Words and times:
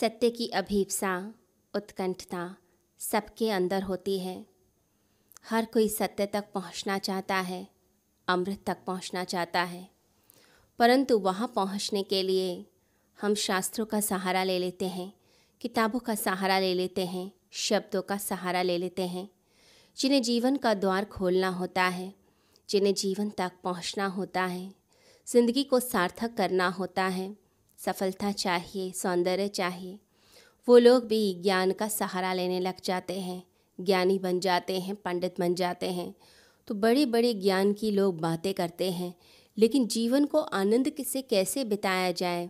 सत्य 0.00 0.30
की 0.30 0.46
अभीपसा, 0.48 1.34
उत्कंठता 1.74 2.56
सबके 2.98 3.50
अंदर 3.50 3.82
होती 3.82 4.18
है। 4.18 4.46
हर 5.50 5.64
कोई 5.64 5.88
सत्य 5.88 6.26
तक 6.26 6.44
पहुँचना 6.54 6.98
चाहता 6.98 7.34
है, 7.34 7.68
अमृत 8.28 8.62
तक 8.66 8.76
पहुँचना 8.86 9.24
चाहता 9.24 9.62
है। 9.62 9.90
परंतु 10.78 11.18
वहाँ 11.18 11.52
पहुँचने 11.56 12.02
के 12.02 12.22
लिए 12.22 12.66
हम 13.20 13.34
शास्त्रों 13.34 13.86
का 13.86 14.00
सहारा 14.00 14.44
ले 14.44 14.58
लेते 14.58 14.88
हैं, 14.88 15.12
किताबों 15.60 15.98
का 15.98 16.14
सहारा 16.14 16.58
ले 16.58 16.74
लेते 16.74 17.06
हैं, 17.06 17.32
शब्दों 17.50 18.02
का 18.02 18.16
सहारा 18.16 18.62
ले 18.62 18.78
लेते 18.78 19.06
हैं, 19.06 19.28
जिन्हें 19.98 20.22
जीवन 20.22 20.56
का 20.56 20.74
द्वार 20.74 21.04
खोलना 21.04 21.48
होता 21.48 21.82
है, 21.82 22.14
जिन्हें 22.68 22.94
जीवन 22.94 23.30
तक 23.30 23.52
पहुँचना 23.64 24.06
होता 24.06 24.44
है, 24.44 24.74
ज़िंदगी 25.26 25.64
को 25.64 25.80
सार्थक 25.80 26.34
करना 26.34 26.68
होता 26.68 27.04
है। 27.04 27.45
सफलता 27.78 28.32
चाहिए, 28.32 28.90
सौंदर्य 28.92 29.48
चाहिए। 29.48 29.98
वो 30.68 30.78
लोग 30.78 31.06
भी 31.06 31.34
ज्ञान 31.34 31.72
का 31.72 31.88
सहारा 31.88 32.32
लेने 32.32 32.60
लग 32.60 32.74
जाते 32.84 33.20
हैं, 33.20 33.42
ज्ञानी 33.78 34.18
बन 34.18 34.40
जाते 34.40 34.80
हैं, 34.80 34.94
पंडित 34.94 35.40
बन 35.40 35.54
जाते 35.54 35.90
हैं। 35.90 36.14
तो 36.68 36.74
बड़े 36.74 37.06
बड़े 37.06 37.32
ज्ञान 37.34 37.72
की 37.72 37.90
लोग 37.90 38.20
बातें 38.20 38.52
करते 38.54 38.90
हैं, 38.90 39.14
लेकिन 39.56 39.86
जीवन 39.86 40.24
को 40.24 40.38
आनंद 40.38 40.92
से 41.06 41.22
कैसे 41.22 41.64
बिताया 41.64 42.10
जाए, 42.12 42.48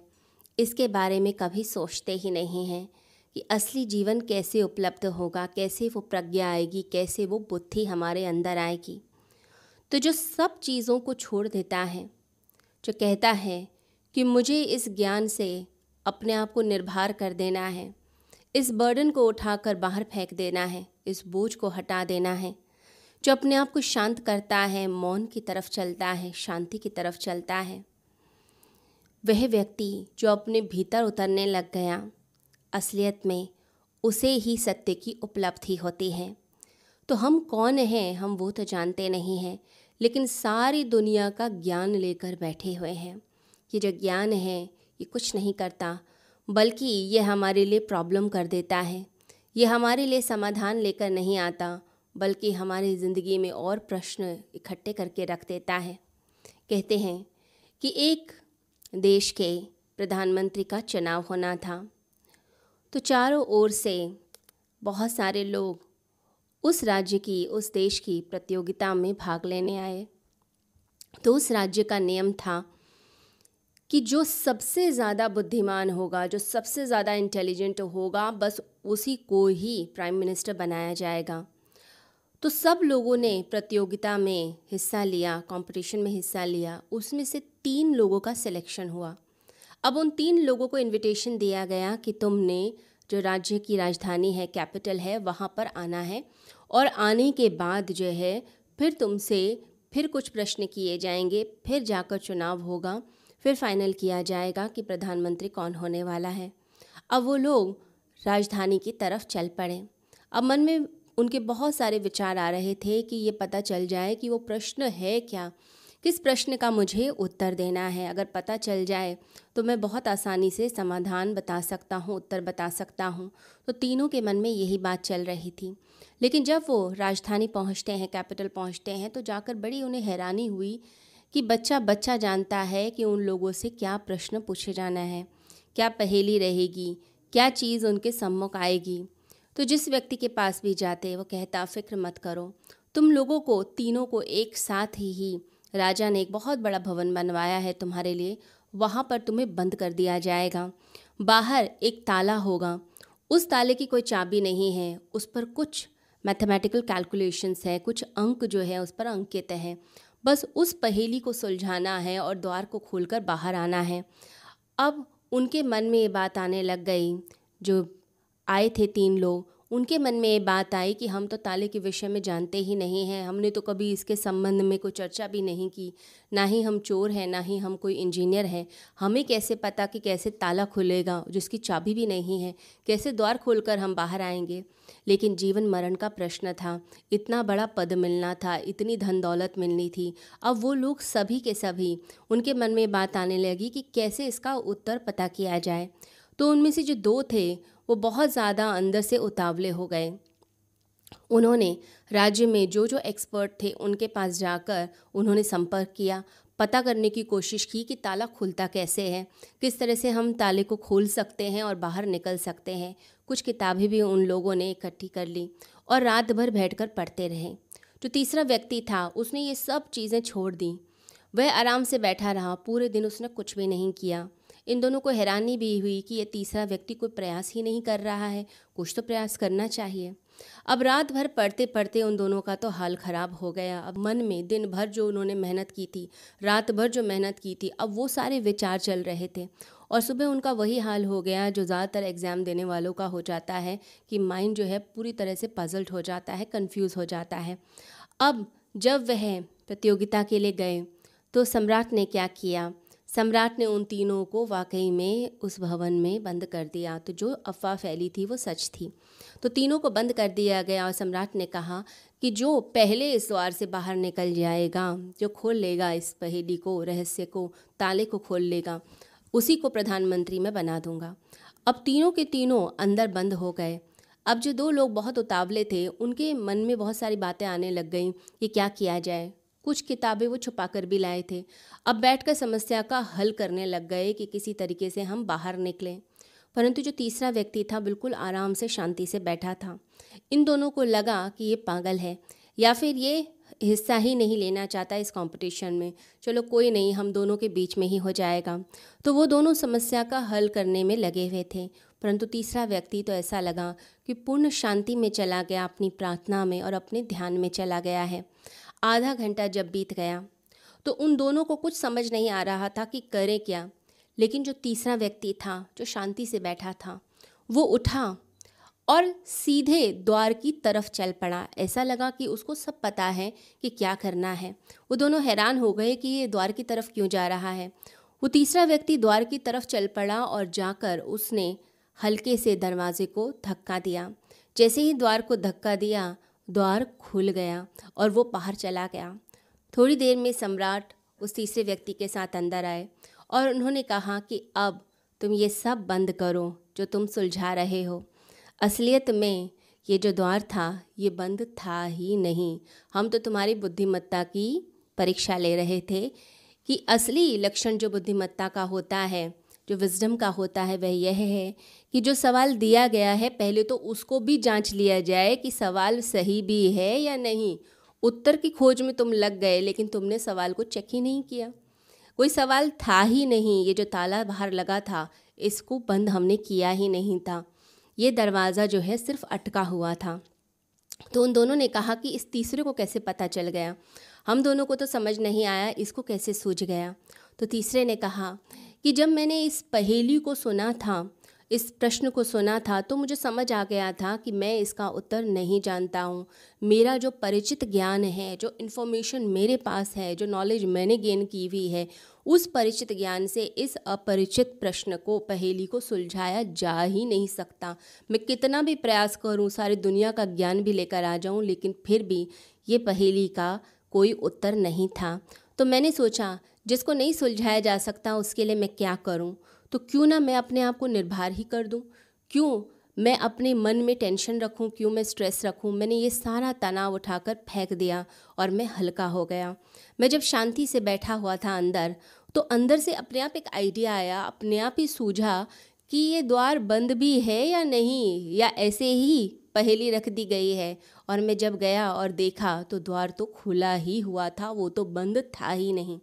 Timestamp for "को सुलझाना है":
161.20-162.18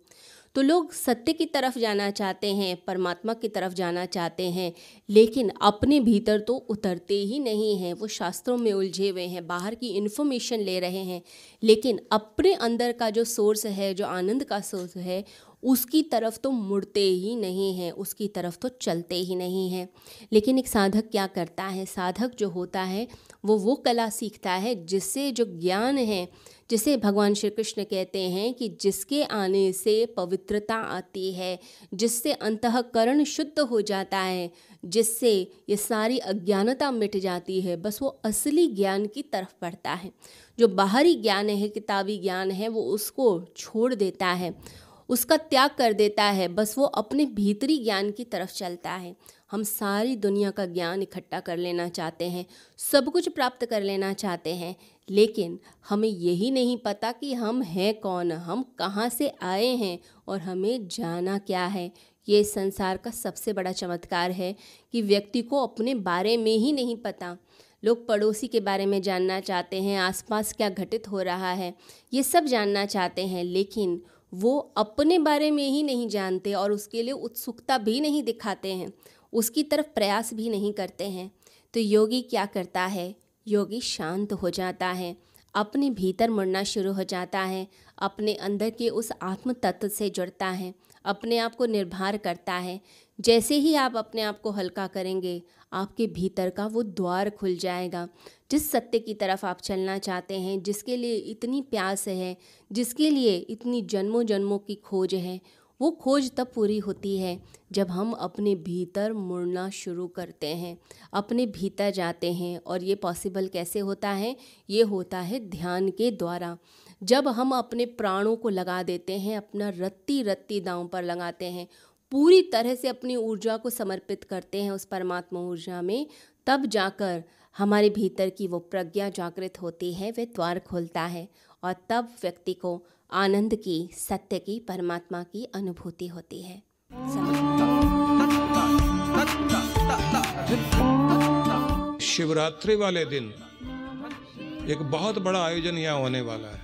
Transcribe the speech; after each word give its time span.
तो 0.55 0.61
लोग 0.61 0.93
सत्य 0.93 1.33
की 1.33 1.45
तरफ़ 1.45 1.79
जाना 1.79 2.11
चाहते 2.11 2.55
हैं, 2.55 2.85
परमात्मा 2.87 3.33
की 3.33 3.47
तरफ़ 3.47 3.73
जाना 3.73 4.05
चाहते 4.05 4.43
हैं, 4.43 4.73
लेकिन 5.09 5.51
अपने 5.61 5.99
भीतर 5.99 6.39
तो 6.39 6.55
उतरते 6.55 7.13
ही 7.13 7.39
नहीं 7.39 7.77
हैं। 7.77 7.93
वो 7.93 8.07
शास्त्रों 8.07 8.57
में 8.57 8.73
उलझे 8.73 9.09
हुए 9.09 9.23
हैं, 9.23 9.47
बाहर 9.47 9.75
की 9.75 9.87
इन्फॉर्मेशन 9.87 10.59
ले 10.59 10.79
रहे 10.79 11.03
हैं। 11.03 11.21
लेकिन 11.63 11.99
अपने 12.11 12.53
अंदर 12.53 12.91
का 12.91 13.09
जो 13.09 13.23
सोर्स 13.23 13.65
है, 13.65 13.93
जो 13.93 14.05
आनंद 14.05 14.43
का 14.43 14.59
सोर्स 14.59 14.97
है, 14.97 15.25
उसकी 15.63 16.03
तरफ़ 16.03 16.39
तो 16.39 16.51
मुड़ते 16.51 17.03
ही 17.03 17.35
नहीं 17.35 17.75
हैं, 17.75 17.91
उसकी 17.91 18.27
तरफ़ 18.27 18.57
तो 18.57 18.69
चलते 18.69 19.15
ही 19.15 19.35
नहीं 19.35 19.69
हैं। 19.69 19.89
लेकिन 20.33 20.59
एक 20.59 20.67
साधक 20.67 21.09
क्या 21.11 21.27
करता 21.27 21.63
है? 21.63 21.85
साधक 21.85 22.35
जो 22.35 22.49
होता 22.49 22.81
है, 22.81 23.07
वो 23.45 23.57
वो 23.57 23.75
कला 23.75 24.09
सीखता 24.09 24.51
है 24.51 24.85
जिससे 24.85 25.31
जो 25.31 25.45
ज्ञान 25.49 25.97
है 25.97 26.29
जिसे 26.73 26.97
भगवान 26.97 27.33
श्री 27.33 27.49
कृष्ण 27.49 27.83
कहते 27.83 28.19
हैं 28.19 28.53
कि 28.53 28.77
जिसके 28.81 29.23
आने 29.23 29.73
से 29.73 30.05
पवित्रता 30.05 30.75
आती 30.75 31.33
है, 31.33 31.59
जिससे 31.93 32.33
अंतकरण 32.33 33.23
शुद्ध 33.23 33.59
हो 33.59 33.81
जाता 33.81 34.17
है, 34.17 34.51
जिससे 34.85 35.51
ये 35.69 35.77
सारी 35.77 36.17
अज्ञानता 36.17 36.91
मिट 36.91 37.17
जाती 37.17 37.61
है, 37.61 37.77
बस 37.77 38.01
वो 38.01 38.07
असली 38.07 38.67
ज्ञान 38.67 39.05
की 39.05 39.21
तरफ़ 39.21 39.53
बढ़ता 39.61 39.93
है। 39.93 40.11
जो 40.59 40.67
बाहरी 40.67 41.15
ज्ञान 41.15 41.49
है, 41.49 41.69
किताबी 41.69 42.17
ज्ञान 42.17 42.51
है, 42.51 42.67
वो 42.67 42.81
उसको 42.81 43.45
छोड़ 43.57 43.95
देता 43.95 44.27
है, 44.27 44.55
उसका 45.09 45.37
त्याग 45.37 45.69
कर 45.77 45.93
देता 45.93 46.23
है, 46.23 46.47
बस 46.47 46.77
वो 46.77 46.85
अपने 46.85 47.25
भीतरी 47.25 47.83
ज्ञान 47.83 48.11
की 48.11 48.23
तरफ़ 48.23 48.53
चलता 48.53 48.91
है। 48.91 49.15
हम 49.51 49.63
सारी 49.63 50.15
दुनिया 50.15 50.51
का 50.51 50.65
ज्ञान 50.65 51.01
इकट्ठा 51.01 51.39
कर 51.39 51.57
लेना 51.57 51.89
चाहते 51.89 52.25
हैं, 52.25 52.45
सब 52.77 53.11
कुछ 53.11 53.29
प्राप्त 53.29 53.65
कर 53.65 53.81
लेना 53.81 54.13
चाहते 54.13 54.55
हैं 54.55 54.75
लेकिन 55.09 55.59
हमें 55.89 56.07
यही 56.07 56.51
नहीं 56.51 56.77
पता 56.77 57.11
कि 57.11 57.33
हम 57.33 57.61
हैं 57.61 57.93
कौन, 57.99 58.31
हम 58.31 58.63
कहाँ 58.79 59.07
से 59.09 59.31
आए 59.41 59.67
हैं 59.67 59.99
और 60.27 60.39
हमें 60.39 60.87
जाना 60.87 61.37
क्या 61.37 61.65
है। 61.65 61.91
ये 62.27 62.43
संसार 62.43 62.97
का 62.97 63.11
सबसे 63.11 63.53
बड़ा 63.53 63.71
चमत्कार 63.71 64.31
है 64.31 64.55
कि 64.93 65.01
व्यक्ति 65.01 65.41
को 65.41 65.63
अपने 65.63 65.95
बारे 65.95 66.37
में 66.37 66.55
ही 66.57 66.71
नहीं 66.71 66.95
पता। 66.97 67.37
लोग 67.83 68.07
पड़ोसी 68.07 68.47
के 68.47 68.59
बारे 68.59 68.85
में 68.85 69.01
जानना 69.01 69.39
चाहते 69.39 69.81
हैं, 69.81 69.97
आसपास 69.99 70.53
क्या 70.53 70.69
घटित 70.69 71.07
हो 71.07 71.21
रहा 71.21 71.51
है, 71.51 71.73
ये 72.13 72.23
सब 72.23 72.45
जानना 72.45 72.85
चाहते 72.85 73.25
हैं, 73.27 73.43
लेकिन 73.43 74.01
वो 74.33 74.57
अपने 74.77 75.17
बारे 75.19 75.49
में 75.51 75.67
ही 75.67 75.83
नहीं 75.83 76.07
जानते 76.09 76.53
और 76.53 76.71
उसके 76.71 77.01
लिए 77.03 77.11
उत्सुकता 77.11 77.77
भी 77.77 77.99
नहीं 78.01 78.23
दिखाते 78.23 78.73
हैं, 78.73 78.91
उसकी 79.33 79.63
तरफ़ 79.63 79.87
प्रयास 79.95 80.33
भी 80.33 80.49
नहीं 80.49 80.71
करते 80.73 81.09
हैं। 81.09 81.31
तो 81.73 81.79
योगी 81.79 82.21
क्या 82.21 82.45
करता 82.45 82.85
है? 82.85 83.22
योगी 83.47 83.81
शांत 83.81 84.33
हो 84.33 84.49
जाता 84.49 84.87
है, 84.87 85.17
अपने 85.55 85.89
भीतर 85.89 86.29
मुड़ना 86.29 86.63
शुरू 86.63 86.93
हो 86.93 87.03
जाता 87.03 87.39
है, 87.39 87.67
अपने 87.97 88.33
अंदर 88.33 88.69
के 88.69 88.89
उस 88.89 89.11
आत्म 89.21 89.53
तत्व 89.53 89.87
से 89.87 90.09
जुड़ता 90.09 90.47
है, 90.47 90.73
अपने 91.05 91.37
आप 91.37 91.55
को 91.55 91.65
निर्भर 91.65 92.17
करता 92.17 92.53
है। 92.53 92.81
जैसे 93.21 93.55
ही 93.55 93.75
आप 93.75 93.97
अपने 93.97 94.21
आप 94.21 94.41
को 94.41 94.51
हल्का 94.51 94.87
करेंगे, 94.87 95.41
आपके 95.73 96.07
भीतर 96.07 96.49
का 96.49 96.67
वो 96.67 96.83
द्वार 96.83 97.29
खुल 97.29 97.55
जाएगा, 97.55 98.07
जिस 98.51 98.71
सत्य 98.71 98.99
की 98.99 99.13
तरफ़ 99.13 99.45
आप 99.45 99.61
चलना 99.61 99.97
चाहते 99.97 100.39
हैं, 100.39 100.63
जिसके 100.63 100.97
लिए 100.97 101.15
इतनी 101.15 101.61
प्यास 101.61 102.07
है, 102.07 102.37
जिसके 102.71 103.09
लिए 103.09 103.35
इतनी 103.35 103.81
जन्मों 103.81 104.23
जन्मों 104.23 104.59
की 104.59 104.75
खोज 104.75 105.15
है 105.15 105.41
वो 105.83 105.91
खोज 105.91 106.31
तब 106.37 106.51
पूरी 106.55 106.77
होती 106.77 107.17
है 107.17 107.41
जब 107.71 107.89
हम 107.89 108.11
अपने 108.11 108.55
भीतर 108.55 109.13
मुड़ना 109.13 109.69
शुरू 109.69 110.07
करते 110.07 110.47
हैं, 110.47 110.77
अपने 111.13 111.45
भीतर 111.45 111.89
जाते 111.91 112.31
हैं 112.33 112.57
और 112.57 112.83
ये 112.83 112.95
पॉसिबल 112.95 113.47
कैसे 113.47 113.79
होता 113.79 114.09
है? 114.09 114.35
ये 114.69 114.81
होता 114.81 115.19
है 115.19 115.39
ध्यान 115.49 115.89
के 115.89 116.11
द्वारा। 116.11 116.57
जब 117.03 117.27
हम 117.27 117.51
अपने 117.51 117.85
प्राणों 117.85 118.35
को 118.35 118.49
लगा 118.49 118.83
देते 118.83 119.17
हैं, 119.17 119.37
अपना 119.37 119.69
रत्ती 119.69 120.21
रत्ती 120.23 120.61
दांव 120.61 120.87
पर 120.87 121.03
लगाते 121.03 121.45
हैं, 121.45 121.67
पूरी 122.11 122.41
तरह 122.41 122.75
से 122.75 122.87
अपनी 122.87 123.15
ऊर्जा 123.15 123.57
को 123.57 123.69
समर्पित 123.69 124.23
करते 124.23 124.63
हैं 124.63 124.71
उस 124.71 124.85
परमात्मा 124.85 125.39
ऊर्जा 125.39 125.81
में, 125.81 126.07
तब 126.47 126.65
जाकर 126.65 127.23
हमारे 127.57 127.89
भीतर 127.89 128.29
की 128.29 128.47
वो 128.47 128.59
प्रज्ञा 128.59 129.09
जागृत 129.09 129.61
होती 129.61 129.93
है 129.93 130.11
वह 130.11 130.25
द्वार 130.25 130.59
खोलता 130.59 131.01
है 131.01 131.27
और 131.63 131.75
तब 131.89 132.15
व्यक्ति 132.21 132.53
को 132.53 132.83
आनंद 133.11 133.55
की, 133.55 133.89
सत्य 133.93 134.39
की, 134.39 134.59
परमात्मा 134.59 135.23
की 135.23 135.43
अनुभूति 135.55 136.07
होती 136.07 136.41
है। 136.41 136.61
शिवरात्रि 142.01 142.75
वाले 142.75 143.05
दिन 143.05 143.33
एक 144.69 144.81
बहुत 144.91 145.19
बड़ा 145.19 145.43
आयोजन 145.45 145.77
यहाँ 145.77 145.99
होने 145.99 146.21
वाला 146.21 146.47
है। 146.47 146.61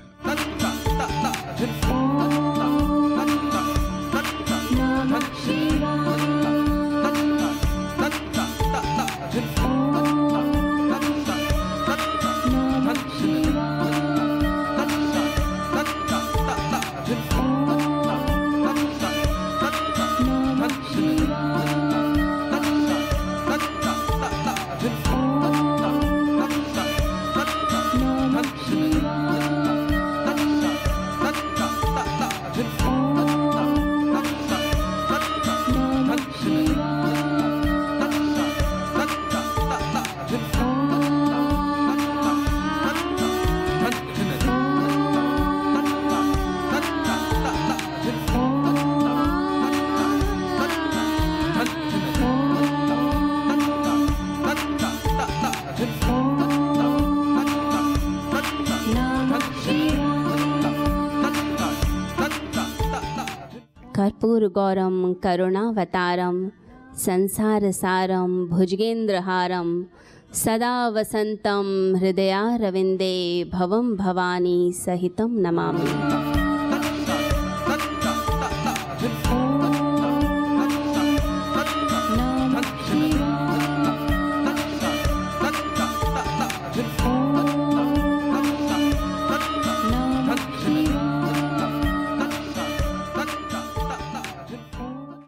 कर्पूरगौरं 64.56 65.14
करुणावतारं 65.24 66.38
संसारसारं 67.06 68.32
भुजगेन्द्रहारं 68.50 69.70
सदा 70.44 70.74
वसन्तं 70.96 71.68
हृदयारविन्दे 72.02 73.16
भवं 73.54 73.96
भवानी 73.96 74.60
सहितं 74.74 75.32
नमामि। 75.46 76.39